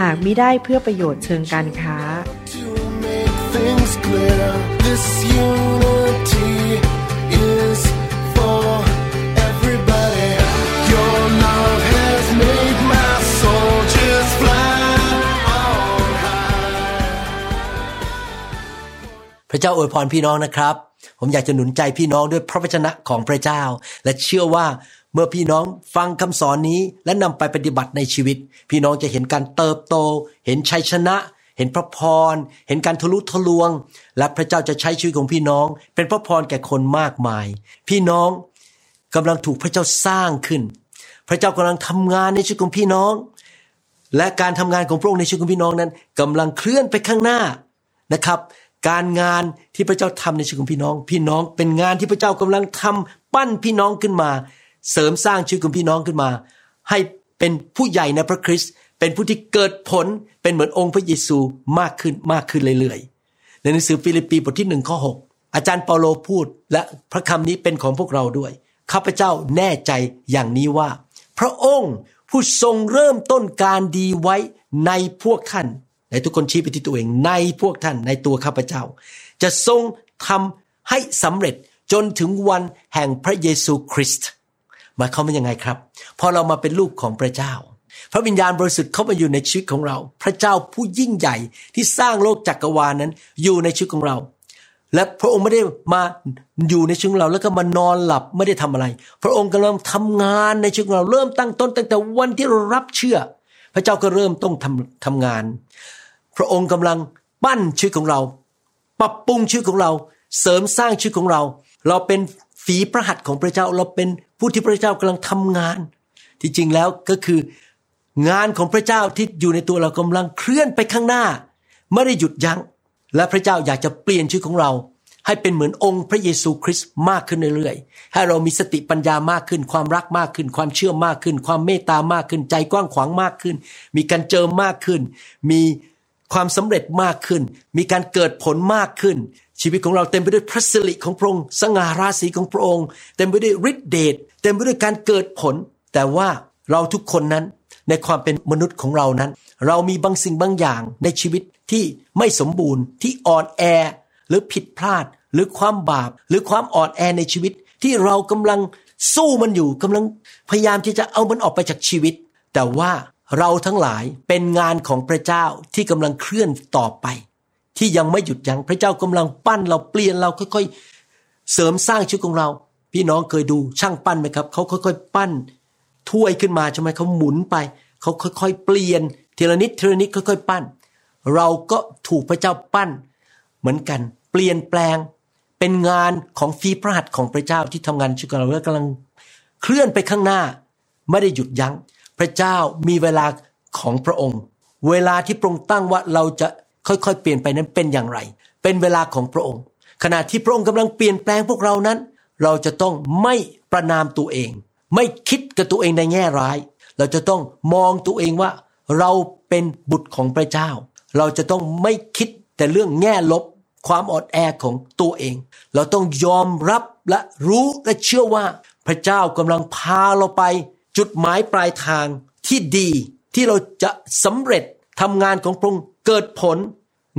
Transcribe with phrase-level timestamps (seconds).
[0.00, 1.98] หากมิได้เพื่อประโยชน์เชิงการค้า
[19.50, 20.74] พระเจ้าอวยพรพี่น้องนะครับ
[21.20, 23.62] ผมอยากจะหนุนใจพี่น้องด้วยพระวจนะของพระเจ้า
[24.04, 24.66] และเชื่อว่า
[25.16, 28.36] เมื่อพี่น้องฟังคำสอนนี้และนำไปปฏิบัติในชีวิต
[28.70, 29.96] พี่น้องจะเห็นการเติบโต
[30.46, 31.16] เห็นชัยชนะ
[31.58, 31.98] เห็นพระพ
[32.32, 32.34] ร
[32.68, 33.70] เห็นการทะลุทะลวง
[34.18, 37.46] และพระเจ้าจะใช้ชีวิตของพี่น้อง เป็นพระพรแก่คนมากมาย
[37.88, 38.30] พี่น้อง
[39.14, 40.62] กำลังถูกพระเจ้าสร้างขึ้น
[41.28, 43.12] พระเจ้ากำลังทำงานในชีวิตของพี่น้อง
[44.16, 47.40] และการทำงานของพระองค์ในชีวิตของพี่น้องนั้นกำลังเคลื่อนไปข้างหน้า
[48.12, 48.38] นะครับ
[48.88, 49.42] การงาน
[49.74, 54.30] ที่พระเจ้าทำในชีวิตของพี่น้อง พี่น้องเป็นงานที่พระเจ้ากำลังทำปั้นพี่น้องขึ้นมา
[54.92, 56.30] เสริมสร้างชีวิตของพี่น้องขึ้นมา
[56.90, 56.98] ให้
[57.38, 60.06] เป็นผู้ใหญ่ในพระคริสต์เป็นผู้ที่เกิดผล
[60.42, 61.38] เป็นเหมือนองค์พระเยซู
[61.78, 65.06] มากขึ้นมากขึ้นเรื่อยๆ ในหนังสือฟิลิปปีบทที่หนึ่งข้อห
[65.54, 68.52] อาจารย์เปาโลพูด และพระคำนี้เป็นของพวกเราด้วย
[68.92, 69.92] ข้าพเจ้าแน่ใจ
[70.30, 70.88] อย่างนี้ว่า
[71.38, 71.94] พระองค์
[72.30, 74.36] ผู้ทรงเริ่มต้นการดีไว้
[74.86, 74.92] ใน
[75.22, 75.66] พวกท่าน
[76.10, 78.82] ในทุกคนชี้ไปที่ตัวเองในพวกท่านในตัวข้าพเจ้า
[79.42, 79.80] จะทรง
[80.26, 81.54] ทำให้สำเร็จ
[81.92, 82.62] จนถึงวัน
[82.94, 84.28] แห่งพระเยซูคริสต์
[84.96, 85.76] หมายความว่ายังไงครับ
[86.20, 87.52] พอเรามาเป็นลูกของพระเจ้า
[88.12, 91.36] พระวิญญาณบริสุทธิ์เข้ามาอยู่ในชีวิตของเรา พระเจ้าผู้ยิ่งใหญ่
[91.74, 93.12] ที่สร้างโลกจักรวาลนั้น
[93.42, 94.16] อยู่ในชีวิตของเรา
[94.94, 95.60] และพระองค์ไม่ได้
[95.92, 96.02] มา
[96.68, 98.86] อยู่ในชีวิตของเราแล้วก็มานอนหลับไม่ได้ทำอะไร
[99.22, 103.18] พระองค์กำลังทำงานในชีวิตของเราเริ่มตั้งต้นตั้งแต่วันที่เรารับเชื่อ
[103.74, 105.44] พระเจ้าก็เริ่มต้องทำทำงาน
[106.36, 106.98] พระองค์กำลัง
[107.44, 108.20] ปั้นชีวิตของเรา
[109.00, 109.90] ปรับปรุงชีวิตของเรา
[110.40, 111.40] เสริมสร้างชีวิตของเรา
[111.88, 112.20] เราเป็น
[112.64, 115.78] ฝีพระหัตถ์ของพระเจ้าเราเป็น ผู้ที่พระเจ้ากำลังทำงาน
[116.40, 117.40] ที่จริงแล้วก็คือ
[118.28, 121.24] งานของพระเจ้าที่อยู่ในตัวเรากำลังเคลื่อนไปข้างหน้า
[121.92, 122.58] ไม่ได้หยุดยัง้ง
[123.16, 124.70] และพระเจ้าอยากจะเปลี่ยนชีวิตของเรา
[125.26, 133.56] ให้เป็นเหมือนองค์พระเยซูคริสต์มากขึ้นเรื่อยๆ ให้เรามีสติปัญญามากขึ้น ความรักมากขึ้น ความเชื่อมากขึ้น ความเมตตามากขึ้น ใจกว้างขวางมากขึ้น
[133.96, 135.00] มีการเจิมมากขึ้น
[135.50, 135.60] มี
[136.32, 137.42] ความสำเร็จมากขึ้น
[137.76, 139.16] มีการเกิดผลมากขึ้น
[139.60, 142.86] ชีวิตของเราเต็มไปด้วยพระสิริของพระองค์ สง่าราศีของพระองค์
[143.16, 145.54] เต็มไปด้วยฤทธิเดชเต็มไปด้วยการเกิดผล
[145.94, 146.28] แต่ว่า
[146.70, 147.44] เราทุกคนนั้น
[147.88, 149.30] ในความเป็นมนุษย์ของเรานั้น
[149.66, 151.84] เรามีบางสิ่งบางอย่างในชีวิตที่
[152.18, 153.62] ไม่สมบูรณ์ที่อ่อนแอ
[154.28, 157.52] หรือผิดพลาด หรือความบาป หรือความอ่อนแอในชีวิต
[157.82, 158.60] ที่เรากำลัง
[159.14, 160.04] สู้มันอยู่กำลัง
[160.50, 162.14] พยายามที่จะเอามันออกไปจากชีวิต
[162.54, 162.92] แต่ว่า
[163.38, 165.44] เราทั้งหลายเป็นงานของพระเจ้า
[165.74, 167.06] ที่กำลังเคลื่อนต่อไป
[167.78, 172.48] ที่ยังไม่หยุดยัง้งพระเจ้ากำลังปั้นเราเปลี่ยนเราค่อยๆ เสริมสร้างชีวิตของเรา
[172.92, 175.30] พี่น้องเคยดูช่างปั้นไหมครับเขาค่อยๆ ปั้น
[176.10, 177.56] ถ้วยขึ้นมาใช่ไหมเขาหมุนไป
[178.02, 179.02] เขาค่อยๆ เปลี่ยน
[179.38, 180.62] ทีละนิดทีละนิดค่อยๆ ปั้น
[181.34, 181.78] เราก็
[182.08, 182.90] ถูกพระเจ้าปั้น
[183.60, 184.00] เหมือนกัน
[184.32, 184.96] เปลี่ยนแปลง
[185.58, 188.86] เป็นงานของฟีพระหัตถ์ของพระเจ้าที่ทำงานชีวิตของเราและกำลัง
[189.62, 190.40] เคลื่อนไปข้างหน้า
[191.10, 191.74] ไม่ได้หยุดยัง้ง
[192.18, 192.56] พระเจ้า
[192.88, 193.26] มีเวลา
[193.78, 194.40] ของพระองค์
[194.88, 196.48] เวลาที่พระองค์ตั้งว่าเราจะ
[196.88, 198.18] ค่อยๆ เปลี่ยนไปนั้นเป็นอย่างไร
[198.62, 199.62] เป็นเวลาของพระองค์
[200.02, 201.98] ขณะที่พระองค์กำลังเปลี่ยนแปลงพวกเรานั้น
[202.42, 203.34] เราจะต้องไม่
[203.72, 204.50] ประนามตัวเอง
[204.94, 206.58] ไม่คิดกับตัวเองในแง่ร้าย
[206.98, 207.40] เราจะต้อง
[207.74, 208.50] มองตัวเองว่า
[208.98, 209.10] เรา
[209.48, 210.70] เป็นบุตรของพระเจ้า
[211.16, 213.44] เราจะต้องไม่คิดแต่เรื่องแง่ลบ
[213.88, 215.34] ความอ่อนแอของตัวเอง
[215.74, 218.44] เราต้องยอมรับและรู้และเชื่อว่า
[218.86, 220.42] พระเจ้ากำลังพาเราไป
[220.96, 222.06] จุดหมายปลายทาง
[222.46, 222.90] ที่ดี
[223.34, 223.90] ที่เราจะ
[224.24, 224.64] สำเร็จ
[225.00, 226.58] ทำงานของพระองค์ เกิดผล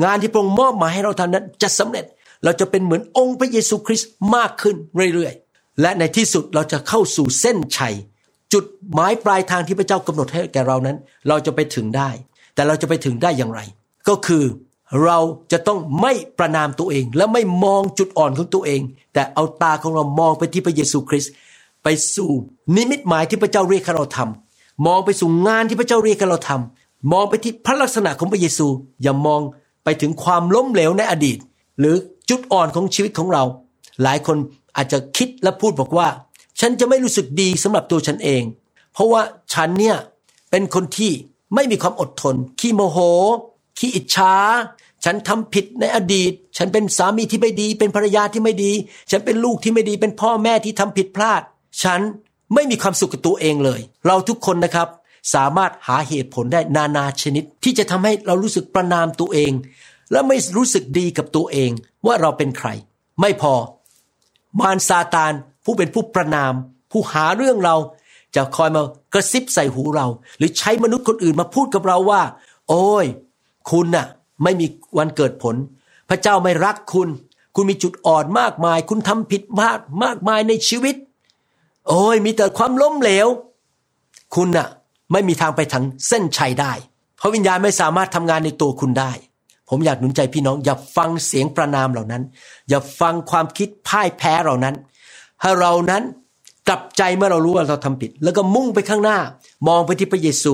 [0.03, 2.05] งานที่พระองค์มอบหมายให้เราทำนั้นจะสำเร็จ
[2.43, 4.75] เราจะเป็นเหมือนองค์พระเยซูคริสต์มากขึ้น
[5.13, 7.95] เรื่อยๆ และในที่สุดเราจะเข้าสู่เส้นชัย
[8.53, 10.97] จุดหมายปลายทางที่พระเจ้ากำหนดให้แก่เรานั้น
[11.27, 12.09] เราจะไปถึงได้
[12.55, 13.61] แต่เราจะไปถึงได้อย่างไร
[14.07, 14.43] ก็คือ
[15.03, 15.19] เรา
[15.51, 18.81] จะต้องไม่ประนามตัวเอง และไม่มองจุดอ่อนของตัวเอง
[19.13, 21.31] แต่เอาตาของเรามองไปที่พระเยซูคริสต์
[21.83, 22.31] ไปสู่
[22.75, 28.67] นิมิตหมายที่พระเจ้าเรียกให้เราทำมองไปสู่งานที่พระเจ้าเรียกให้เราทำ มองไปที่พระลักษณะของพระเยซู
[29.01, 29.41] อย่ามอง
[29.83, 31.37] ไปถึงความล้มเหลวในอดีต
[31.79, 31.95] หรือ
[32.29, 33.43] จุดอ่อนของชีวิตของเรา
[34.03, 34.37] หลายคน
[34.75, 36.07] อาจจะคิดและพูดบอกว่า
[36.59, 38.43] ฉันจะไม่รู้สึกดีสำหรับตัวฉันเอง
[38.93, 39.21] เพราะว่า
[39.53, 39.97] ฉันเนี่ย
[40.51, 41.11] เป็นคนที่
[41.55, 42.97] ไม่มีความอดทน ขี้โมโห
[43.77, 44.33] ขี้อิจฉา
[45.05, 48.71] ฉันทำผิดในอดีต ฉันเป็นสามีที่ไม่ดี เป็นภรรยาที่ไม่ดี
[49.11, 51.41] ฉันเป็นลูกที่ไม่ดี เป็นพ่อแม่ที่ทำผิดพลาด
[51.83, 51.99] ฉัน
[52.53, 54.87] ไม่มีความสุขกับตัวเองเลย เราทุกคนนะครับ
[55.33, 59.51] สามารถหาเหตุผลได้นานาชนิด ที่จะทำให้เรารู้สึกประนามตัวเอง
[60.11, 61.71] และไม่รู้สึกดีกับตัวเอง
[62.05, 62.69] ว่าเราเป็นใคร
[63.21, 63.53] ไม่พอ
[64.59, 65.33] มารซาตาน
[65.65, 66.53] ผู้เป็นผู้ประนาม
[66.91, 67.75] ผู้หาเรื่องเรา
[68.35, 68.81] จะคอยมา
[69.13, 70.07] กระซิบใส่หูเรา
[70.37, 72.21] หรือใช้มนุษย์คนอื่นมาพูดกับเราว่า
[72.69, 73.05] โอ้ย
[73.69, 74.07] คุณน่ะ
[74.43, 74.65] ไม่มี
[74.97, 75.55] วันเกิดผล
[76.09, 77.09] พระเจ้าไม่รักคุณ
[77.55, 80.95] คุณมีจุดอ่อนมากมาย คุณทำผิดมากมากมายในชีวิต
[81.87, 83.27] โอ้ยมีแต่ความล้มเหลว
[84.35, 84.67] คุณน่ะ
[85.11, 86.71] ไม่มีทางไปถึงเส้นชัยได้
[87.17, 89.11] เพราะวิญญาณไม่สามารถทำงานในตัวคุณได้
[89.69, 92.23] ผมอยากหนุนใจพี่น้อง อย่าฟังเสียงประนามเหล่านั้น
[92.69, 94.75] อย่าฟังความคิดพ่ายแพ้เหล่านั้น
[95.41, 96.03] ให้เรานั้น
[96.67, 99.19] กลับใจเมื่อเรารู้ว่าเราทำผิด แล้วก็มุ่งไปข้างหน้า
[99.67, 100.53] มองไปที่พระเยซู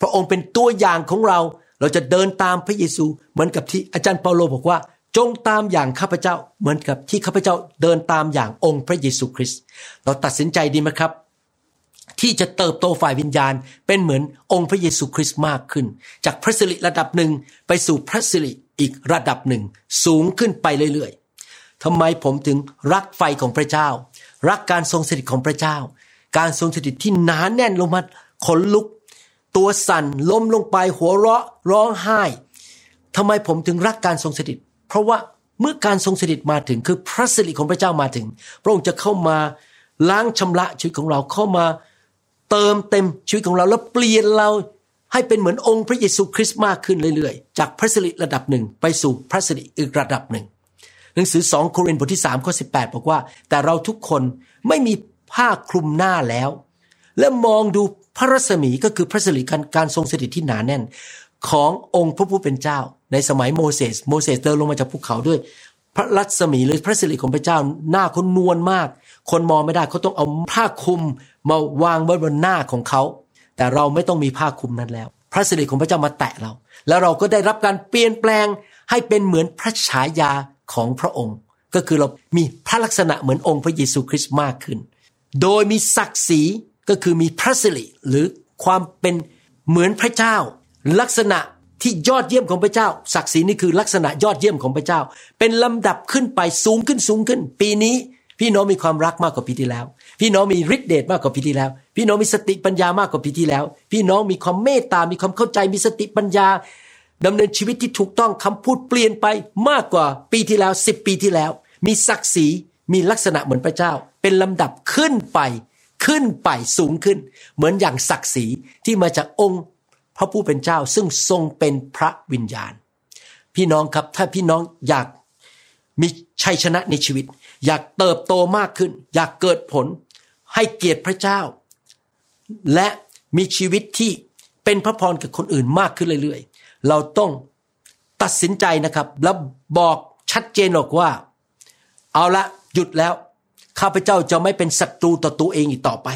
[0.00, 1.40] พระองค์เป็นตัวอย่างของเรา
[1.80, 4.78] เราจะเดินตามพระเยซู เหมือนกับที่อาจารย์เปาโลบอกว่า
[5.16, 9.60] จงตามอย่างข้าพเจ้าเหมือนกับที่ข้าพเจ้าเดินตามอย่างองค์พระเยซูคริสต์
[10.04, 11.10] เราตัดสินใจดีไหมครับ
[12.20, 13.54] ที่จะเติบโตฝ่ายวิญญาณ
[13.86, 14.22] เป็นเหมือน
[14.52, 15.86] องค์พระเยซูคริสต์มากขึ้น
[16.24, 17.30] จากพระสิริระดับหนึ่ง
[17.66, 19.62] ไปสู่พระสิริอีกระดับหนึ่ง
[20.04, 22.58] สูงขึ้นไปเรื่อยๆทำไมผมถึง
[22.92, 23.88] รักไฟของพระเจ้า
[24.48, 25.76] รักการทรงสถิตของพระเจ้า
[26.38, 28.00] การทรงสถิตที่หนานแน่นลงมา
[28.46, 28.86] ขนลุก
[29.56, 32.22] ตัวสั่นล้มลงไปหัวเราะร้องไห้
[33.16, 34.58] ทำไมผมถึงรักการทรงสถิต
[34.88, 35.18] เพราะว่า
[35.60, 38.26] เมื่อการทรงสถิตมาถึงคือพระสิริของพระเจ้ามาถึง
[38.62, 39.38] พระองค์จะเข้ามา
[40.10, 41.64] ล้างชำระชีวิตของเราเข้ามา
[42.54, 44.50] เติมเต็มชีวิตของเราแล้วเปลี่ยนเรา
[45.12, 50.44] ให้เป็นเหมือนองค์พระเยซูคริสต์มากขึ้นเรื่อยๆ จากพระสิริระดับหนึ่งไปสู่พระสิริอีกระดับหนึ่ง
[51.14, 53.18] หนังสือสองโครินธ์บทที่3ข้อ18 บอกว่า
[53.48, 54.22] แต่เราทุกคน
[54.68, 54.94] ไม่มี
[55.32, 56.48] ผ้าคลุมหน้าแล้ว
[57.18, 57.82] และมองดู
[58.16, 60.82] พระรัศมีก็คือพระสิริการการทรงสถิตที่หนาแน่น
[61.48, 62.78] ขององค์พระผู้เป็นเจ้า
[63.12, 65.38] ในสมัยโมเสสโมเสสเดินลงมาจากภูเขาด้วย
[65.96, 67.58] พระรัศมีหรือพระสิริของพระเจ้า
[67.90, 68.88] หน้าเขานวลมาก
[69.30, 71.02] คนมองไม่ได้เขาต้องเอาผ้าคลุม
[71.50, 73.02] มาวางไว้บนหน้าของเขา
[73.56, 76.52] แต่เราไม่ต้องมีผ้าคลุมนั้นแล้ว พระสิริของพระเจ้ามาแตะเรา
[76.88, 78.46] แล้วเราก็ได้รับการเปลี่ยนแปลง
[78.90, 80.32] ให้เป็นเหมือนพระฉายา
[80.72, 81.36] ของพระองค์
[81.74, 84.78] ก็คือเรามีพระลักษณะเหมือนองค์พระเยซูคริสต์มากขึ้น
[85.42, 86.42] โดยมีศักดิ์ศรี
[86.88, 88.26] ก็คือมีพระสิริหรือ
[88.64, 89.14] ความเป็น
[89.68, 90.36] เหมือนพระเจ้า
[91.00, 91.38] ลักษณะ
[91.82, 95.00] ที่ยอดเยี่ยมของพระเจ้า ศักดิ์ศรีนี่คือลักษณะยอดเยี่ยมของพระเจ้า
[95.38, 97.96] เป็นลำดับขึ้นไปสูงขึ้นสูงขึ้น ปีนี้
[98.40, 99.84] พี่น้องมีความรักมากกว่าปีที่แล้ว
[100.20, 106.48] พี่น้องมีฤทธิเดชมากกว่าปีที่แล้ว พี่น้องมีสติปัญญามากกว่าปีที่แล้ว พี่น้องมีความเมตตา มีความเข้าใจ มีสติปัญญา
[107.26, 109.26] ดำเนินชีวิตที่ถูกต้องคำพูดเปลี่ยนไป
[109.68, 111.50] มากกว่าปีที่แล้วสิบปีที่แล้ว
[111.86, 112.46] มีศักดิ์ศรี
[112.92, 113.92] มีลักษณะเหมือนพระเจ้า
[114.22, 115.40] เป็นลำดับขึ้นไป
[116.06, 117.18] ขึ้นไปสูงขึ้น
[117.56, 118.46] เหมือนอย่างศักดิ์ศรี
[118.84, 119.62] ที่มาจากองค์
[120.16, 122.72] พระผู้เป็นเจ้า ซึ่งทรงเป็นพระวิญญาณ
[123.54, 125.06] พี่น้องครับถ้าพี่น้องอยาก
[126.00, 126.08] มี
[126.42, 127.24] ชัยชนะในชีวิต
[127.66, 129.86] อยากเติบโตมากขึ้น อยากเกิดผล
[130.54, 131.40] ให้เกียรติพระเจ้า
[132.74, 132.88] และ
[133.36, 134.10] มีชีวิตที่
[134.64, 137.30] เป็นพระพรกับคนอื่นมากขึ้นเรื่อยๆ เราต้อง
[138.22, 139.36] ตัดสินใจนะครับ แล้ว
[139.78, 139.98] บอก
[140.32, 141.10] ชัดเจนออกว่า
[142.14, 142.44] เอาละ
[142.74, 143.12] หยุดแล้ว
[143.80, 146.08] ข้าพเจ้าจะไม่เป็นศัตรูต่อตัวเองอีกต่อไป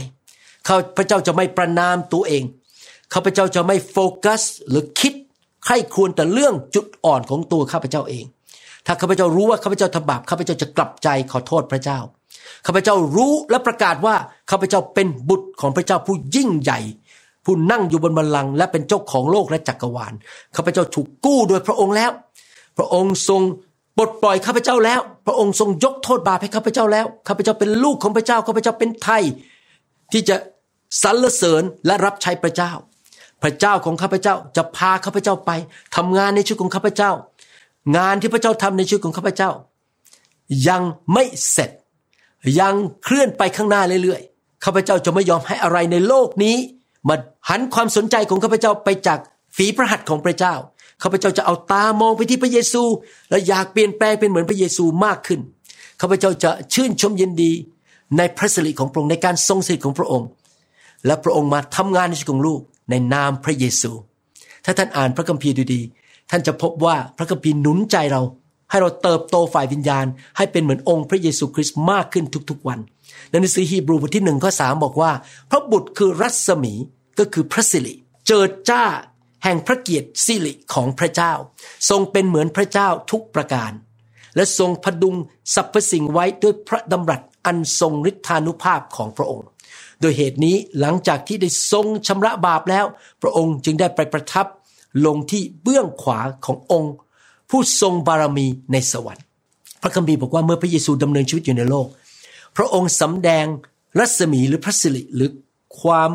[0.67, 2.43] ข้าพเจ้าจะไม่ประนามตัวเอง
[3.13, 5.13] ข้าพเจ้าจะไม่โฟกัสหรือคิด
[5.65, 8.25] ใครควรแต่เรื่องจุดอ่อนของตัวข้าพเจ้าเอง
[8.89, 11.99] ถ้าข้าพเจ้ารู้ว่าข้าพเจ้าทำบาปข้าพเจ้าจะกลับใจขอโทษพระเจ้า
[12.67, 14.15] ข้าพเจ้ารู้และประกาศว่า
[14.51, 16.81] ข้าพเจ้าเป็นบุตรของพระเจ้าผู้ยิ่งใหญ่
[17.45, 20.13] ผู้นั่งอยู่บนบัลลังก์และเป็นเจ้าของโลกและจักรวาล
[20.57, 22.11] ข้าพเจ้าถูกกู้โดยพระองค์แล้ว
[22.79, 23.41] พระองค์ทรง
[23.97, 29.23] ปลดปล่อยข้าพเจ้าแล้ว พระองค์ทรงยกโทษบาปให้ข้าพเจ้าแล้วข้าพเจ้าเป็นลูกของพระเจ้าข้าพเจ้าเป็นไทย
[30.13, 30.37] ที่จะ
[31.03, 32.73] สรรเสริญและรับใช้พระเจ้า
[33.43, 35.51] พระเจ้าของข้าพเจ้าจะพาข้าพเจ้าไป
[35.97, 37.11] ทำงานในชีวิตของข้าพเจ้า
[37.97, 39.51] งานที่พระเจ้าทำในชีวิตของข้าพเจ้า
[40.69, 41.71] ยังไม่เสร็จ
[42.61, 46.57] ยังเคลื่อนไปข้างหน้าเรื่อยๆข้าพเจ้าจะไม่ยอมให้อะไรในโลกนี้
[47.09, 47.17] มา
[47.49, 49.19] หันความสนใจของข้าพเจ้าไปจาก
[49.57, 50.55] ฝีพระหัตถ์ของพระเจ้า
[51.03, 52.83] ข้าพเจ้าจะเอาตามองไปที่พระเยซู
[53.31, 55.41] และอยากเปลี่ยนแปลงเป็นเหมือนพระเยซูมากขึ้น
[56.01, 57.53] ข้าพเจ้าจะชื่นชมยินดี
[58.17, 60.29] ในพระสิริของพระองค์ในการทรงสิริของพระองค์
[61.07, 63.91] และพระองค์มาทำงานในชีวิตของลูกในนามพระเยซู
[64.65, 65.81] ถ้าท่านอ่านพระคัมภีร์ดูดี
[66.31, 68.23] ท่านจะพบว่าพระคัมภีร์หนุนใจเรา
[68.71, 70.07] ให้เราเติบโตฝ่ายวิญญาณ
[70.37, 72.79] ให้เป็นเหมือนองค์พระเยซูคริสต์มากขึ้นทุกๆวัน
[73.31, 75.13] ในหนังสือฮีบรูบทที่หนึ่งข้อสามบอกว่า
[75.51, 76.75] พระบุตรคือรัศมี
[77.19, 77.95] ก็คือพระสิริ
[78.27, 78.85] เจิดจ้า
[79.45, 81.33] แห่งพระเกียรติสิริของพระเจ้า
[81.91, 83.73] ทรงเป็นเหมือนพระเจ้าทุกประการ
[84.37, 85.17] และทรงพดุง
[85.55, 89.47] สรรพสิ่งไว้ด้วยพระดำรัสอันทรงฤทธานุภาพของพระองค์
[90.01, 92.85] โดยเหตุนี้หลังจากที่ได้ทรงชำระบาปแล้ว
[93.23, 94.47] พระองค์จึงได้ไปประทับ
[95.07, 96.95] ลงที่เบื้องขวาขององค์
[97.51, 99.25] ผู้ทรงบารมีในสวรรค์
[99.83, 101.87] พระคัมภีร์บอกว่าเมื่อพระเยซูดำเนินชีวิตอยู่ในโลก
[102.57, 103.47] พระองค์สำแดง
[103.99, 105.31] รัศมีหรือพระสิริหรือ
[105.81, 106.11] ความ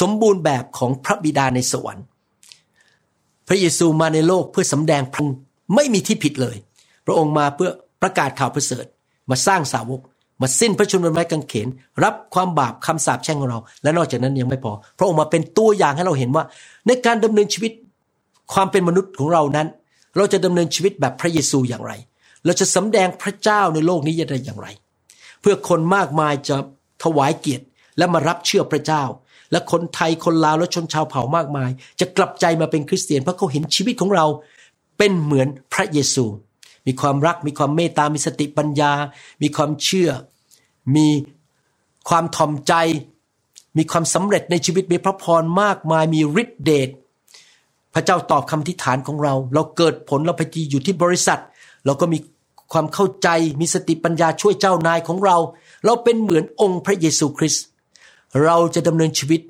[0.00, 2.04] สมบูรณ์แบบของพระบิดาในสวรรค์
[3.48, 5.36] พระเยซูมาในโลกเพื่อสำแดงพระองค์
[5.74, 6.56] ไม่มีที่ผิดเลย
[7.06, 7.70] พระองค์มาเพื่อ
[8.02, 8.84] ประกาศข่าวประเสริฐ
[9.30, 10.00] มาสร้างสาวก
[10.40, 11.68] มาสิ้นพระชนม์บนไม้กางเขน
[12.04, 16.44] รับความบาปคำสาปแช่งของเรา และนอกจากนั้นยังไม่พอ พระองค์มาเป็นตัวอย่างให้เราเห็นว่า
[16.86, 17.72] ในการดำเนินชีวิต
[18.52, 19.68] ความเป็นมนุษย์ของเรานั้น
[20.16, 21.92] เราจะดำเนินชีวิตแบบพระเยซูอย่างไร
[22.44, 24.68] เราจะสำแดงพระเจ้าในโลกนี้ได้อย่างไร
[25.40, 26.56] เพื่อคนมากมายจะ
[27.02, 27.64] ถวายเกียรติ
[27.98, 29.02] และมารับเชื่อพระเจ้า
[29.52, 34.26] และคนไทยคนลาวและชนชาวเผ่ามากมาย จะกลับใจมาเป็นคริสเตียนเพราะเขาเห็นชีวิตของเรา
[34.98, 36.24] เป็นเหมือนพระเยซู
[36.86, 38.92] มีความรัก มีความเมตตา มีสติปัญญา
[39.42, 40.10] มีความเชื่อ
[40.96, 41.08] มี
[42.08, 42.74] ความถ่อมใจ
[43.76, 46.88] มีความสำเร็จในชีวิต มีพระพรมากมาย มีฤทธิเดช
[47.94, 51.40] พระเจ้าตอบคำทิฏฐานของเรา เราเกิดผลเราไปอยู่ที่บริษัท
[51.86, 52.18] เราก็มี
[52.72, 53.28] ความเข้าใจ
[53.60, 55.36] มีสติปัญญาช่วยเจ้านายของเรา
[55.84, 57.64] เราเป็นเหมือนองค์พระเยซูคริสต์
[58.44, 59.40] เราจะดำเนินชีวิต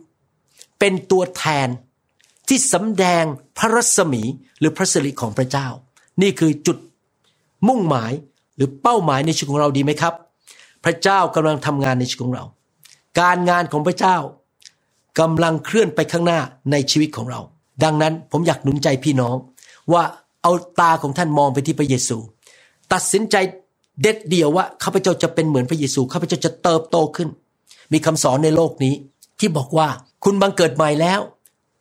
[0.78, 1.68] เป็นตัวแทน
[2.48, 3.24] ที่สำแดง
[3.58, 4.22] พระรัศมี
[4.58, 5.66] หรือพระสิริของพระเจ้า
[6.22, 6.78] นี่คือจุด
[7.68, 8.12] มุ่งหมาย
[8.56, 10.14] หรือเป้าหมายในชีวิตของเราดีไหมครับ
[10.84, 12.44] พระเจ้ากำลังทำงานในชีวิตของเรา
[13.20, 14.16] การงานของพระเจ้า
[15.20, 17.40] กำลังเคลื่อนไปข้างหน้าในชีวิตของเรา
[17.84, 19.36] ดังนั้นผมอยากหนุนใจพี่น้อง
[19.92, 20.02] ว่า
[20.42, 22.16] เอาตาของท่านมองไปที่พระเยซู
[22.92, 23.36] ตัดสินใจ
[24.02, 27.28] เด็ดเดียวว่าข้าพเจ้าจะเป็นเหมือนพระเยซูข้าพเจ้าจะเติบโตขึ้น
[27.92, 28.94] มีคำสอนในโลกนี้
[29.38, 29.88] ที่บอกว่า
[30.24, 31.20] คุณบังเกิดใหม่แล้ว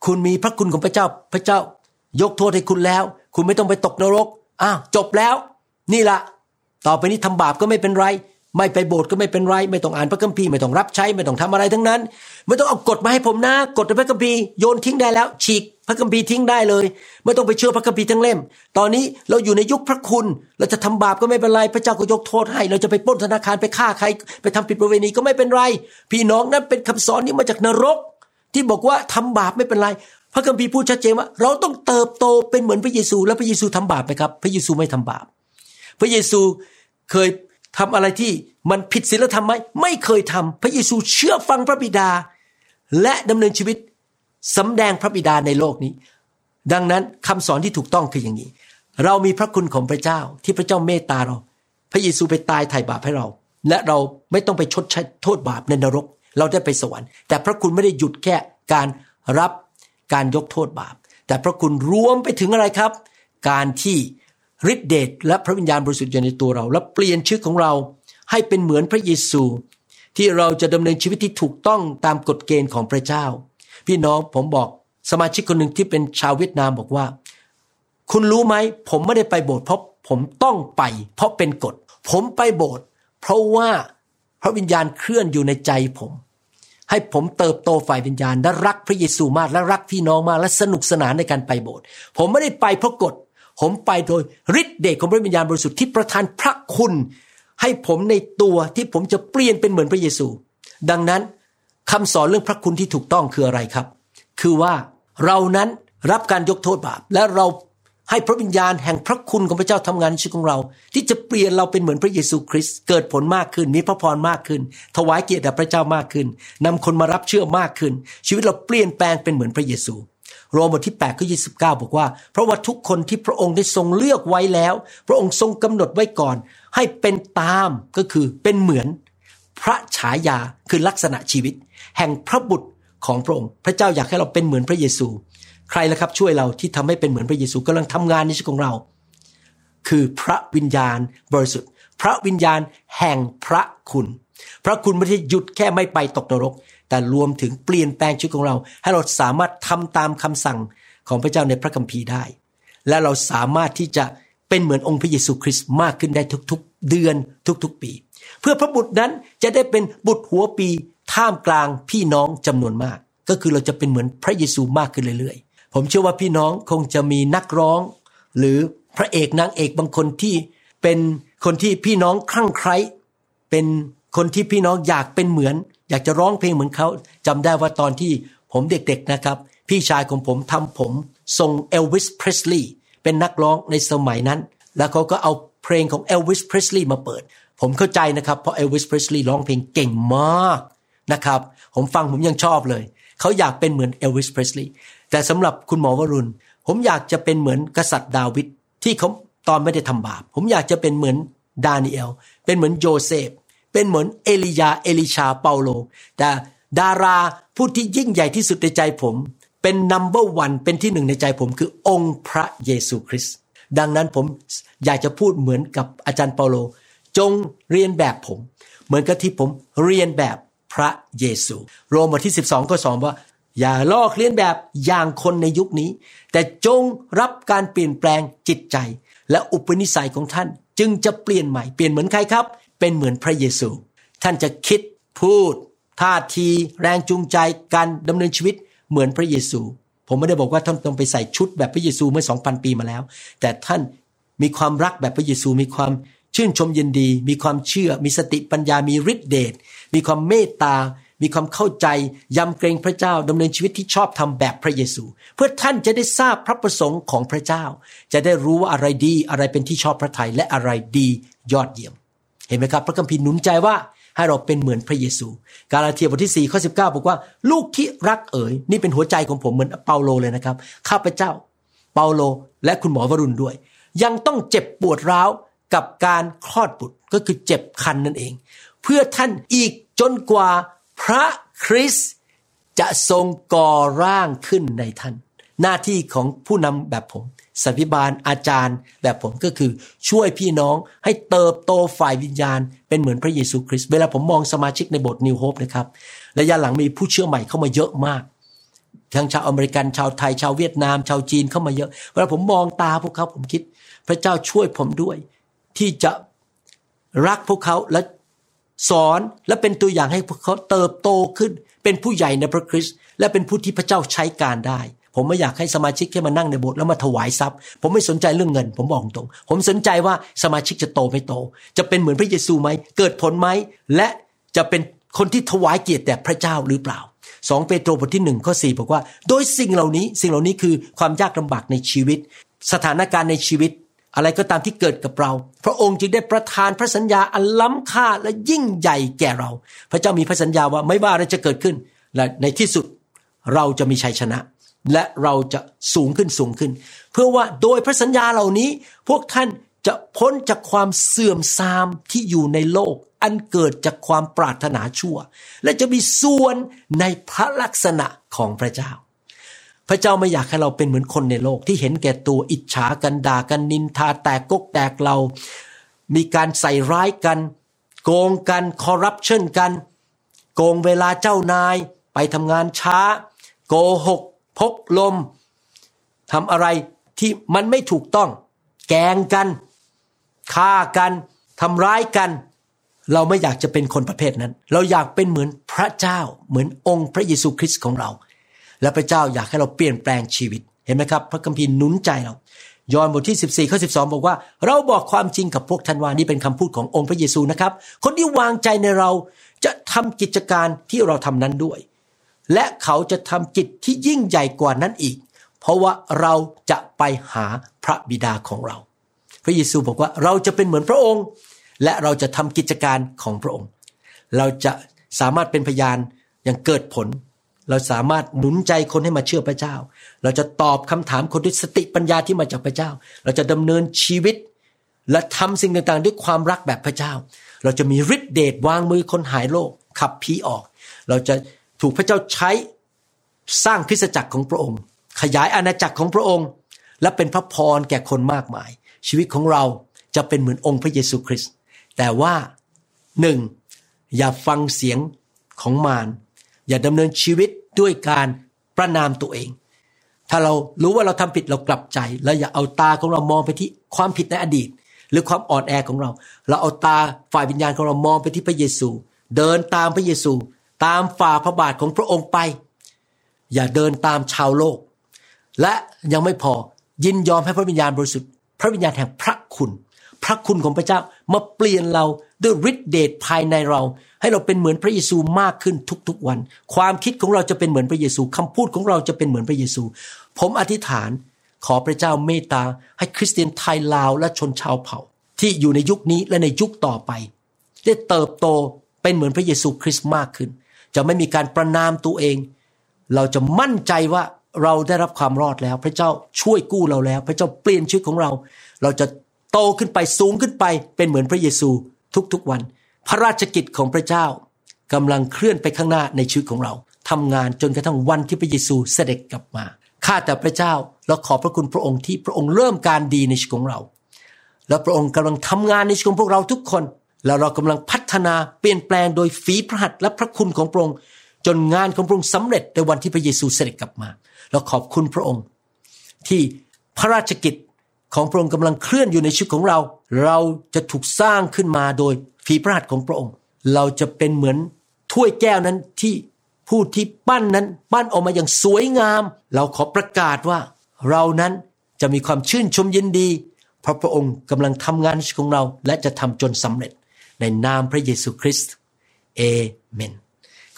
[0.06, 1.60] คุณมีพระคุณของพระเจ้าพระเจ้า
[2.22, 3.03] ยกโทษให้คุณแล้ว
[3.36, 4.27] คุณไม่ต้องไปตกนรก
[4.62, 5.36] อ้าวจบแล้ว
[5.94, 6.20] นี่ละ
[6.88, 8.06] ต่อไปนี้ทำบาปก็ไม่เป็นไร
[8.58, 12.00] ไม่ไปโบสถ์ก็ไม่เป็นไร ไม่ต้องอ่านพระคัมภีร์ไม่ต้องรับใช้ไม่ต้องทำอะไรทั้งนั้น
[12.48, 16.86] ไม่ต้องเอากฎมาให้ผมนะกฎในพระคัมภีร์โยนทิ้งได้แล้ว ฉีกพระคัมภีร์ทิ้งได้เลย
[17.25, 18.39] ไม่ต้องไปเชื่อพระคัมภีร์ทั้งเล่ม
[18.77, 20.25] ตอนนี้เราอยู่ในยุคพระคุณ
[20.60, 24.06] เราจะทำบาปก็ไม่เป็นไร พระเจ้าก็ยกโทษให้ เราจะไปปล้นธนาคารไปฆ่าใคร
[24.41, 25.62] ไปทำผิดประเวณีก็ไม่เป็นไร
[26.12, 27.98] พี่น้องนั้นเป็นคำสอนนี้มาจากนรก
[28.53, 29.88] ที่บอกว่าทำบาปไม่เป็นไร
[30.34, 35.25] พระคัมภีร์พูดชัดเจนว่า เราต้องเติบโตเป็นเหมือนพระเยซู แล้วพระเยซูทำบาปไหมครับ พระเยซูไม่ทำบาป
[36.00, 36.39] พระเยซู
[37.12, 37.29] เคย
[37.79, 38.31] ทำอะไรที่
[38.69, 42.09] มันผิดศีลธรรมไหมไม่เคยทำพระเยซูเชื่อฟังพระบิดา
[43.01, 43.77] และดำเนินชีวิต
[44.57, 45.91] สำแดงพระบิดาในโลกนี้
[46.74, 48.50] ดังนั้นคำสอนที่ถูกต้องคืออย่างนี้
[49.03, 51.36] เรามีพระคุณของพระเจ้าที่พระเจ้าเมตตาเรา
[51.91, 53.27] พระเยซูไปตายไถ่บาปให้เรา
[53.69, 53.98] และเรา
[54.31, 56.05] ไม่ต้องไปชดใช้โทษบาปในนรก
[56.38, 58.36] เราได้ไปสวรรค์ แต่พระคุณไม่ได้หยุดแค่
[58.74, 58.88] การ
[59.39, 59.51] รับ
[60.13, 60.95] การยกโทษบาป
[61.27, 62.91] แต่พระคุณรวมไปถึงอะไรครับ
[63.50, 63.98] การที่
[64.74, 67.74] ฤทธิเดชและพระวิญญาณบริสุทธิ์อยู่ในตัวเรา และเปลี่ยนชีวิตของเรา
[68.32, 69.44] ให้เป็นเหมือนพระเยซู
[70.18, 73.25] ที่เราจะดำเนินชีวิตที่ถูกต้องตามกฎเกณฑ์ของพระเจ้า
[73.88, 74.68] พี่น้องผมบอก
[75.12, 77.06] สมาชิกคนหนึ่งที่เป็นชาวเวียดนามบอกว่า
[78.12, 78.56] คุณรู้ไหม
[78.89, 80.84] ผมไม่ได้ไปโบสถ์เพราะผมต้องไป
[81.16, 81.75] เพราะเป็นกฎ
[82.10, 82.86] ผมไปโบสถ์
[83.22, 83.70] เพราะว่า
[84.42, 86.12] พระวิญญาณเคลื่อนอยู่ในใจผม
[86.89, 91.84] ให้ผมเติบโตฝ่ายวิญญาณและรักพระเยซูมากและรักพี่น้องมากและสนุกสนานในการไปโบสถ์
[92.18, 93.13] ผมไม่ได้ไปเพราะกฎ
[93.60, 94.22] ผมไปโดย
[94.62, 96.94] ฤทธิเดชของพระวิญญาณบริสุทธิ์ที่ประทานพระคุณ
[97.62, 100.28] ให้ผมในตัวที่ผมจะเปลี่ยนเป็นเหมือนพระเยซู
[100.89, 101.22] ดังนั้น
[101.92, 103.86] คำสอนเรื่องพระคุณที่ถูกต้องคืออะไรครับ
[104.42, 104.74] คือว่า
[105.25, 105.70] เรานั้น
[106.12, 107.46] รับการยกโทษบาปและเรา
[108.12, 110.58] ให้พระวิญญาณแห่งพระคุณของพระเจ้าทำงานในชีวิตของเรา
[110.94, 114.62] ที่จะเปลี่ยนเราเป็นเหมือนพระเยซูคริสต์เกิดผลมากขึ้น มีพระพรมากขึ้น
[114.98, 116.28] ถวายเกียรติแด่พระเจ้ามากขึ้น
[116.66, 117.94] นำคนมารับเชื่อมากขึ้น
[118.28, 119.96] ชีวิตเราเปลี่ยนแปลงเป็นเหมือนพระเยซู
[120.53, 124.74] โรมบทที่8ข้อ29 บอกว่า เพราะว่าทุกคนที่พระองค์ได้ทรงเลือกไว้แล้ว
[125.08, 126.36] พระองค์ทรงกำหนดไว้ก่อน
[126.75, 128.88] ให้เป็นตามก็คือเป็นเหมือน
[129.62, 130.38] พระฉายา
[130.70, 131.53] คือลักษณะชีวิต
[131.98, 132.68] แห่งพระบุตร
[133.06, 135.08] ของพระองค์ พระเจ้าอยากให้เราเป็นเหมือนพระเยซู
[135.72, 138.72] ใครล่ะครับช่วยเราที่ทำให้เป็นเหมือนพระเยซูกำลังทำงานในชีวิตของเรา
[139.88, 141.00] คือพระวิญญาณ
[141.34, 141.70] บริสุทธิ์
[142.01, 142.60] พระวิญญาณ
[142.98, 144.08] แห่งพระคุณ
[144.65, 146.53] พระคุณไม่ได้หยุดแค่ไม่ไปตกนรก
[146.89, 150.60] แต่รวมถึงเปลี่ยนแปลงชีวิตของเรา ให้เราสามารถทำตามคำสั่ง
[151.08, 152.24] ของพระเจ้าในพระคัมภีร์ได้
[152.88, 154.05] และเราสามารถที่จะ
[154.50, 157.15] เป็นเหมือนองค์พระเยซูคริสต์มากขึ้นได้ทุกๆ เดือน
[157.63, 157.91] ทุกๆ ปี
[158.41, 159.12] เพื่อพระบุตรนั้น
[159.43, 160.67] จะได้เป็นบุตรหัวปี
[161.13, 162.98] ท่ามกลางพี่น้องจำนวนมาก
[163.29, 167.81] ก็คือเราจะเป็นเหมือนพระเยซูมากขึ้นเรื่อยๆ ผมเชื่อว่าพี่น้องคงจะมีนักร้อง
[168.38, 168.58] หรือ
[168.98, 170.36] พระเอกนางเอกบางคนที่
[170.81, 171.00] เป็น
[171.46, 172.77] คนที่พี่น้องคลั่งไคล้
[173.50, 173.65] เป็น
[174.17, 175.55] คนที่พี่น้องอยากเป็นเหมือน
[175.89, 176.88] อยากจะร้องเพลงเหมือนเขา
[177.27, 178.12] จำได้ว่าตอนที่
[178.51, 179.38] ผมเด็กๆนะครับ
[179.69, 180.91] พี่ชายของผมทำผม
[181.39, 182.72] ทรงเอลวิสเพรสลีย์
[183.03, 184.39] เป็นนักร้องในสมัยนั้น
[184.77, 185.31] แล้วเขาก็เอา
[185.63, 187.22] เพลงของเอลวิสเพรสลีย์มาเปิด
[187.62, 190.60] ผมเข้าใจนะครับ เพราะเอลวิสเพรสลีย์ร้องเพลงเก่งมาก
[191.13, 191.41] นะครับ
[191.75, 192.84] ผมฟังผมยังชอบเลย
[193.19, 194.72] เขาอยากเป็นเหมือนเอลวิสเพรสลีย์
[195.12, 196.29] แต่สำหรับคุณหมอวรุณ
[196.67, 198.46] ผมอยากจะเป็นเหมือนกษัตริย์ดาวิด
[198.84, 199.10] ที่เขา
[199.50, 201.17] ตอนไม่ได้ทำบาป ผมอยากจะเป็นเหมือน
[201.65, 202.10] ดานิเอล
[202.46, 203.29] เป็นเหมือนโยเซฟ
[203.71, 205.69] เป็นเหมือนเอลียาเอลิชาเปาโล
[206.17, 206.29] แต่
[206.79, 207.17] ดารา
[207.55, 209.15] ผู้ที่ยิ่งใหญ่ที่สุดในใจผม
[209.61, 213.35] เป็น number one เป็นที่หนึ่งในใจผมคือองค์พระเยซูคริสต์
[213.77, 214.25] ดังนั้นผม
[214.85, 216.55] อยากจะพูดเหมือนกับอาจารย์เปาโล
[217.17, 217.31] จง
[217.71, 218.39] เลียนแบบผม
[218.88, 219.49] เหมือนกับที่ผม
[219.83, 220.38] เลียนแบบ
[220.73, 221.55] พระเยซู
[221.89, 223.13] โรมบทที่ 12 ก็สอนว่า
[223.59, 225.89] อย่าลอกเลียนแบบอย่างคนในยุคนี้
[226.31, 226.81] แต่จง
[227.19, 228.77] รับการเปลี่ยนแปลงจิตใจ
[229.31, 230.47] และอุปนิสัยของท่าน
[230.79, 232.45] จึงจะเปลี่ยนใหม่ เปลี่ยนเหมือนใครครับ
[232.79, 233.69] เป็นเหมือนพระเยซู
[234.24, 234.81] ท่านจะคิด
[235.19, 235.53] พูด
[236.01, 236.48] ท่าที
[236.81, 237.38] แรงจูงใจ
[237.75, 238.55] การดำเนินชีวิต
[238.89, 239.62] เหมือนพระเยซู
[240.07, 243.01] ผมไม่ได้บอกว่าท่านต้องไปใส่ชุดแบบพระเยซูเมื่อ2,000ปีมาแล้ว
[243.39, 243.81] แต่ท่าน
[244.41, 245.91] มีความรักแบบพระเยซูมีความ
[246.36, 249.53] ชื่นชมยินดี มีความเชื่อ มีสติปัญญามีฤทธิเดช
[249.93, 250.75] มีความเมตตา
[251.21, 251.88] มีความเข้าใจ
[252.38, 255.03] ยำเกรงพระเจ้าดำเนินชีวิตที่ชอบทำแบบพระเยซู
[255.36, 257.63] เพื่อท่านจะได้ทราบพระประสงค์ของพระเจ้า
[258.13, 261.07] จะได้รู้ว่าอะไรดีอะไรเป็นที่ชอบพระทัยและอะไรดี
[261.53, 261.93] ยอดเยี่ยม
[262.50, 263.75] เห็นไหมครับ พระคัมภีร์หนุนใจว่า
[264.15, 265.27] ให้เราเป็นเหมือนพระเยซู
[265.72, 267.18] กาลาเทียบทที่4ข้อ19บอกว่า
[267.51, 270.56] ลูกที่รักเอ๋ยนี่เป็นหัวใจของผมเหมือนเปาโลเลยนะครับ
[270.89, 271.32] ข้าพเจ้า
[271.94, 272.22] เปาโล
[272.65, 273.56] และคุณหมอวรุณด้วย
[274.03, 275.29] ยังต้องเจ็บปวดร้าว
[275.74, 278.34] กับการคลอดบุตรก็คือเจ็บคันนั่นเอง
[278.84, 280.50] เพื่อท่านอีกจนกว่า
[281.01, 281.25] พระ
[281.65, 282.10] คริสต์
[282.79, 285.15] จะทรงก่อร่างขึ้นในท่าน
[285.62, 287.24] หน้าที่ของผู้นำแบบผม
[287.63, 289.72] สัพิบาลอาจารย์แบบผมก็คือ
[290.10, 295.86] ช่วยพี่น้องให้เติบโตฝ่ายวิญญาณ เป็นเหมือนพระเยซูคริสต์เวลาผมมองสมาชิกในโบสถ์นิวโฮปนะครับ
[296.39, 298.24] ระยะหลังมีผู้เชื่อใหม่เข้ามาเยอะมาก
[299.16, 303.62] ทั้งชาวอเมริกันชาวไทยชาวเวียดนาม ชาวจีนเข้ามาเยอะ เวลาผมมองตาพวกเขาผมคิด
[304.08, 305.18] พระเจ้าช่วยผมด้วย
[305.78, 306.12] ที่จะ
[307.28, 308.01] รักพวกเขาและ
[308.89, 311.51] สอนและเป็นตัวอย่างให้พวกเขาเติบโตขึ้น
[311.84, 314.82] เป็นผู้ใหญ่ในพระคริสต์และเป็นผู้ที่พระเจ้าใช้การได้
[315.19, 321.34] ผมไม่อยากให้สมาชิกแค่มานั่งในโบสถ์แล้วมาถวายทรัพย์ ผมไม่สนใจเรื่องเงิน ผมบอกตรง ผมสนใจว่าสมาชิกจะโตไม่โต
[321.77, 323.47] จะเป็นเหมือนพระเยซูไหม เกิดผลไหม
[323.95, 324.08] และ
[324.55, 324.82] จะเป็น
[325.17, 326.99] คนที่ถวายเกียรติแด่พระเจ้าหรือเปล่า
[327.49, 332.19] สองเปโตรบทที่หนึ่งข้อสี่บอกว่า โดยสิ่งเหล่านี้ สิ่งเหล่านี้คือความยากลำบากในชีวิต
[332.71, 333.71] สถานการณ์ในชีวิต
[334.15, 335.32] อะไรก็ตามที่เกิดกับเรา
[335.65, 339.49] พระองค์จึงได้ประทานพระสัญญาอันล้ำค่าและยิ่งใหญ่แก่เรา
[339.91, 341.75] พระเจ้ามีพระสัญญาว่าไม่ว่าอะไรจะเกิดขึ้น
[342.15, 342.86] และในที่สุด
[343.55, 344.39] เราจะมีชัยชนะ
[344.93, 345.60] และเราจะ
[345.93, 346.71] สูงขึ้นสูงขึ้น
[347.12, 348.69] เพื่อว่าโดยพระสัญญาเหล่านี้
[349.10, 349.49] พวกท่าน
[349.88, 355.17] จะพ้นจากความเสื่อมทรามที่อยู่ในโลก อันเกิดจากความปรารถนาชั่ว
[355.63, 356.56] และจะมีส่วน
[356.99, 358.91] ในพระลักษณะของพระเจ้า
[359.89, 365.15] พระเจ้าไม่อยากให้เราเป็นเหมือนคนในโลกที่เห็นแก่ตัวอิจฉากันด่ากันนินทาแตกกกแตกเรา
[366.15, 367.39] มีการใส่ร้ายกัน
[368.04, 369.71] โกงกันคอร์รัปชันกัน
[370.56, 371.75] โกงเวลาเจ้านาย
[372.13, 372.99] ไปทำงานช้า
[373.67, 373.75] โก
[374.08, 374.21] หก
[374.60, 375.15] พกลม
[376.32, 376.67] ทำอะไร
[377.19, 378.30] ที่มันไม่ถูกต้อง
[378.89, 379.48] แกงกัน
[380.54, 381.12] ฆ่ากัน
[381.62, 382.30] ทำร้ายกัน
[383.13, 386.19] เราไม่อยากจะเป็นคนประเภทนั้น เราอยากเป็นเหมือนพระเจ้า
[386.50, 388.10] เหมือนองค์พระเยซูคริสต์ของเรา
[388.82, 392.34] และพระเจ้าอยากให้เราเปลี่ยนแปลงชีวิตเห็นไหมครับ พระคัมภีร์หนุนใจเรา
[392.93, 397.72] ยอห์นบทที่ 14 ข้อ 12 บอกว่า เราบอกความจริงกับพวกท่านว่านี่เป็นคำพูดขององค์พระเยซูนะครับ
[398.04, 399.10] คนที่วางใจในเรา
[399.65, 401.80] จะทำกิจการที่เราทำนั้นด้วย
[402.53, 405.15] และเขาจะทำกิจที่ยิ่งใหญ่กว่านั้นอีก
[405.59, 406.33] เพราะว่าเรา
[406.71, 407.45] จะไปหา
[407.83, 408.77] พระบิดาของเรา
[409.43, 411.23] พระเยซูบอกว่าเราจะเป็นเหมือนพระองค์
[411.83, 413.67] และเราจะทำกิจการของพระองค์
[414.38, 414.71] เราจะ
[415.19, 415.97] สามารถเป็นพยาน
[416.43, 417.07] อย่างเกิดผล
[417.69, 419.75] เราสามารถหนุนใจคนให้มาเชื่อพระเจ้า
[420.23, 422.89] เราจะตอบคำถามคนด้วยสติปัญญาที่มาจากพระเจ้า
[423.23, 424.35] เราจะดำเนินชีวิต
[425.12, 427.12] และทำสิ่งต่างๆ ด้วยความรักแบบพระเจ้า
[427.63, 430.63] เราจะมีฤทธิเดชวางมือคนหายโรคขับผีออก
[431.09, 431.35] เราจะ
[431.82, 432.52] ถูกพระเจ้าใช้
[433.65, 434.80] สร้างคริสตจักรของพระองค์
[435.22, 436.48] ขยายอาณาจักรของพระองค์
[437.02, 438.70] และเป็นพระพรแก่คนมากมาย
[439.08, 439.63] ชีวิตของเรา
[440.15, 441.52] จะเป็นเหมือนองค์พระเยซูคริสต์
[441.98, 442.34] แต่ว่า
[443.22, 443.39] หนึ่ง
[444.18, 445.00] อย่าฟังเสียง
[445.62, 446.08] ของมาร
[446.68, 448.28] อย่าดำเนินชีวิตด้วยการ
[448.78, 449.50] ประนามตัวเอง
[450.30, 454.68] ถ้าเรารู้ว่าเราทำผิดเรากลับใจ แล้วอย่าเอาตาของเรามองไปที่ความผิดในอดีต
[455.12, 456.10] หรือความอ่อนแอของเรา
[456.48, 456.98] เราเอาตา
[457.34, 458.89] ฝ่ายวิญญาณของเรามองไปที่พระเยซู
[459.38, 460.34] เดินตามพระเยซู
[460.86, 462.38] ตามฝ่าพระบาทของพระองค์ไป
[463.54, 464.78] อย่าเดินตามชาวโลก
[465.62, 465.74] และ
[466.13, 466.54] ยังไม่พอ
[467.06, 469.72] ยินยอมให้พระวิญญาณบริสุทธิ์ พระวิญญาณแห่งพระคุณ
[470.24, 471.00] พระคุณของพระเจ้า
[471.34, 472.06] มาเปลี่ยนเรา
[472.44, 473.82] ด้วยฤทธิเดชภายในเรา
[474.22, 475.76] ให้เราเป็นเหมือนพระเยซูมากขึ้น
[476.08, 476.38] ทุกๆวัน
[476.76, 479.84] ความคิดของเราจะเป็นเหมือนพระเยซูคำพูดของเราจะเป็นเหมือนพระเยซู
[480.39, 481.10] ผมอธิษฐาน
[481.65, 482.63] ขอพระเจ้าเมตตา
[482.98, 485.00] ให้คริสเตียนไทยลาวและชนชาวเผ่า
[485.39, 487.12] ที่อยู่ในยุคนี้และในยุคต่อไป
[487.86, 488.48] ได้เติบโต
[489.02, 490.50] เป็นเหมือนพระเยซูคริสต์มากขึ้น
[490.95, 492.38] จะไม่มีการประนามตัวเอง
[493.15, 494.23] เราจะมั่นใจว่า
[494.63, 496.10] เราได้รับความรอดแล้ว พระเจ้า
[496.41, 498.30] ช่วยกู้เราแล้ว พระเจ้าเปลี่ยนชีวิตของเรา
[498.84, 499.06] เราจะ
[499.52, 501.69] โตขึ้นไปสูงขึ้นไป เป็นเหมือนพระเยซู
[502.34, 502.62] ทุกๆวัน
[503.08, 504.25] พระราชกิจของพระเจ้า
[504.93, 506.73] กำลังเคลื่อนไปข้างหน้าในชีวิตของเรา
[507.10, 509.65] ทำงานจนกระทั่งวันที่พระเยซูเสด็จกลับมา
[510.06, 510.73] ข้าแต่พระเจ้า
[511.08, 513.80] เราขอบพระคุณพระองค์ที่พระองค์เริ่มการดีในชีวิตของเรา
[514.69, 516.84] แล้วพระองค์กำลังทำงานในชีวิตของพวกเราทุกคน
[517.25, 520.95] แล้วเรากำลังพัฒนาเปลี่ยนแปลงโดยฝีพระหัตถ์และพระคุณของพระองค์
[521.45, 524.10] จนงานของพระองค์สำเร็จในวันที่พระเยซูเสด็จกลับมา
[524.51, 525.43] เราขอบคุณพระองค์
[526.27, 526.41] ที่
[526.97, 527.55] พระราชกิจ
[528.15, 529.77] ของพระองค์กำลังเคลื่อนอยู่ในชีวิตของเรา
[530.23, 530.38] เรา
[530.75, 532.13] จะถูกสร้างขึ้นมาโดย
[532.45, 533.34] ฝีพระหัตถ์ของพระองค์
[533.73, 534.58] เราจะเป็นเหมือน
[535.13, 536.13] ถ้วยแก้วนั้นที่
[536.69, 539.23] ผู้ที่ปั้นนั้นปั้นออกมาอย่างสวยงาม
[539.55, 540.60] เราขอประกาศว่า
[541.10, 541.53] เรานั้น
[542.01, 543.29] จะมีความชื่นชมยินดี
[543.82, 546.91] เพราะพระองค์กำลังทำงานในชีวิตของเราและจะทำจนสำเร็จ
[547.39, 548.73] ในนามพระเยซูคริสต์
[549.38, 549.41] เอ
[549.93, 550.13] เมน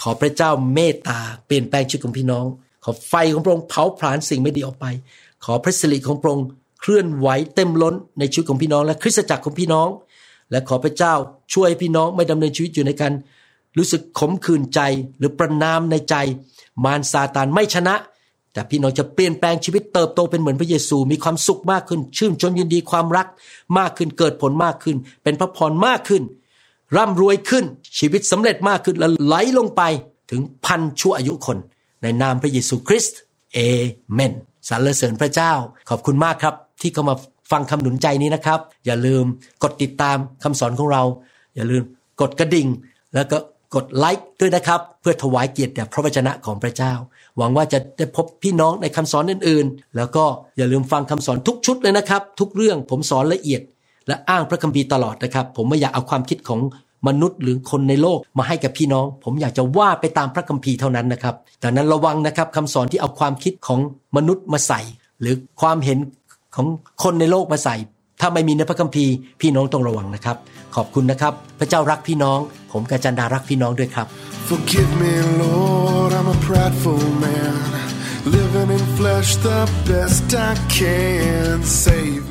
[0.01, 2.45] ขอพระเจ้าเมตตาเปลี่ยนแปลงชีวิตของพี่น้อง
[2.83, 4.85] ขอไฟของพระองค์เผาผลาญสิ่งไม่ดีออกไป
[5.45, 6.47] ขอพระสิริของพระองค์
[6.81, 9.87] เคลื่อนไหวเต็มล้นในชีวิตของพี่น้อง และคริสตจักรของพี่น้อง
[10.51, 11.13] และขอพระเจ้า
[11.53, 13.13] ช่วยพี่น้องไม่ดำเนินชีวิตอยู่ในการ
[13.77, 14.79] รู้สึกขมขื่นใจ
[15.17, 16.15] หรือประนามในใจ
[16.83, 17.95] มารซาตานไม่ชนะ
[18.53, 23.27] แต่พี่น้องจะเปลี่ยนแปลงชีวิตเติบโตเป็นเหมือนพระเยซูมีความสุขมากขึ้น ชื่นชมยินดีความรัก
[23.77, 26.23] มากขึ้นเกิดผลมากขึ้น เป็นพระพรมากขึ้น
[26.97, 27.65] ร่ำรวยขึ้น
[27.97, 29.81] ชีวิตสำเร็จมากขึ้นและไหลลงไป
[30.31, 31.57] ถึงพันชั่วอายุคน
[32.01, 33.19] ในนามพระเยซูคริสต์
[33.53, 33.57] เอ
[34.13, 34.33] เมน
[34.69, 35.53] สรรเสริญพระเจ้า
[35.89, 37.15] ขอบคุณมากครับ ที่เข้ามา
[37.51, 39.25] ฟังคำหนุนใจนี้นะครับ อย่าลืม
[39.63, 41.03] กดติดตามคำสอนของเรา
[41.55, 41.83] อย่าลืม
[42.21, 42.67] กดกระดิ่ง
[43.15, 43.37] แล้วก็
[43.75, 46.93] กดไลค์ด้วยนะครับ เพื่อถวายเกียรติแด่พระวจนะของพระเจ้า
[47.37, 50.25] หวังว่าจะได้พบพี่น้องในคำสอนอื่นๆ แล้วก็
[50.57, 53.61] อย่าลืมฟังคำสอนทุกชุดเลยนะครับ ทุกเรื่องผมสอนละเอียด
[54.11, 56.59] และอ้างพระคัมภีร์ตลอดนะครับ ผมไม่อยากเอาความคิดของ
[57.07, 63.79] มนุษย์หรือคนในโลกมาให้กับพี่น้อง ผมอยากจะว่าไปตามพระคัมภีร์เท่านั้นนะครับดังนั้นระวังนะครับคำสอนที่เอาความคิดของ
[64.17, 64.81] มนุษย์มาใส่
[65.21, 65.97] หรือความเห็น
[66.55, 66.67] ของ
[67.03, 67.75] คนในโลกมาใส่
[68.21, 70.37] ถ้าไม่มีในพระคัมภีร์พี่น้องต้องระวังนะครับ
[70.75, 72.39] ขอบคุณนะครับ พระเจ้ารักพี่น้อง
[72.71, 74.07] ผมกาจันดารักพี่น้องด้วยครับ
[74.49, 77.55] Forgive me, Lord, I'm a prideful man.
[78.35, 81.63] Living in flesh the best I can.
[81.63, 82.30] Save me.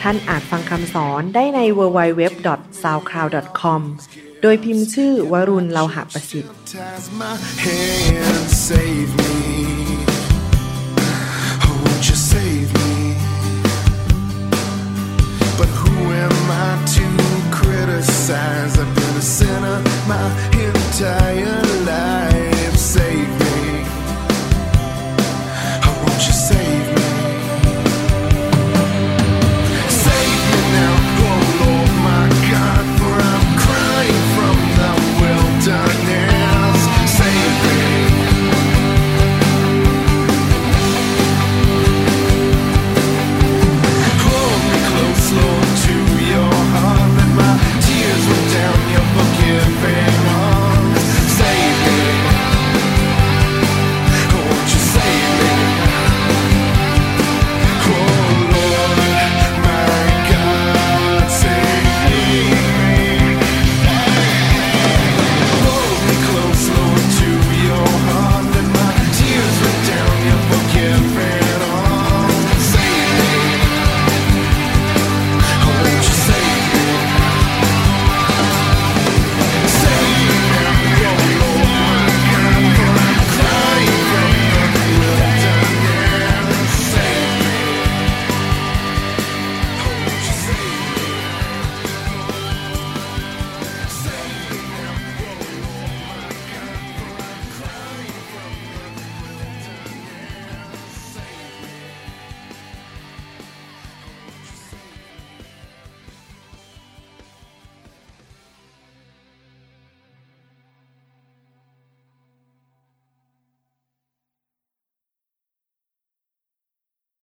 [0.00, 3.80] ท่านอาจฟังคำสอนได้ใน www.soundcloud.com
[4.42, 6.52] โดยพิมพ์ชื่อวรุณเลาหะประสิทธิ์
[15.60, 17.06] But who am I to
[17.58, 18.72] criticize?
[18.82, 19.78] I've been a sinner
[20.10, 20.24] my
[20.66, 22.37] entire life.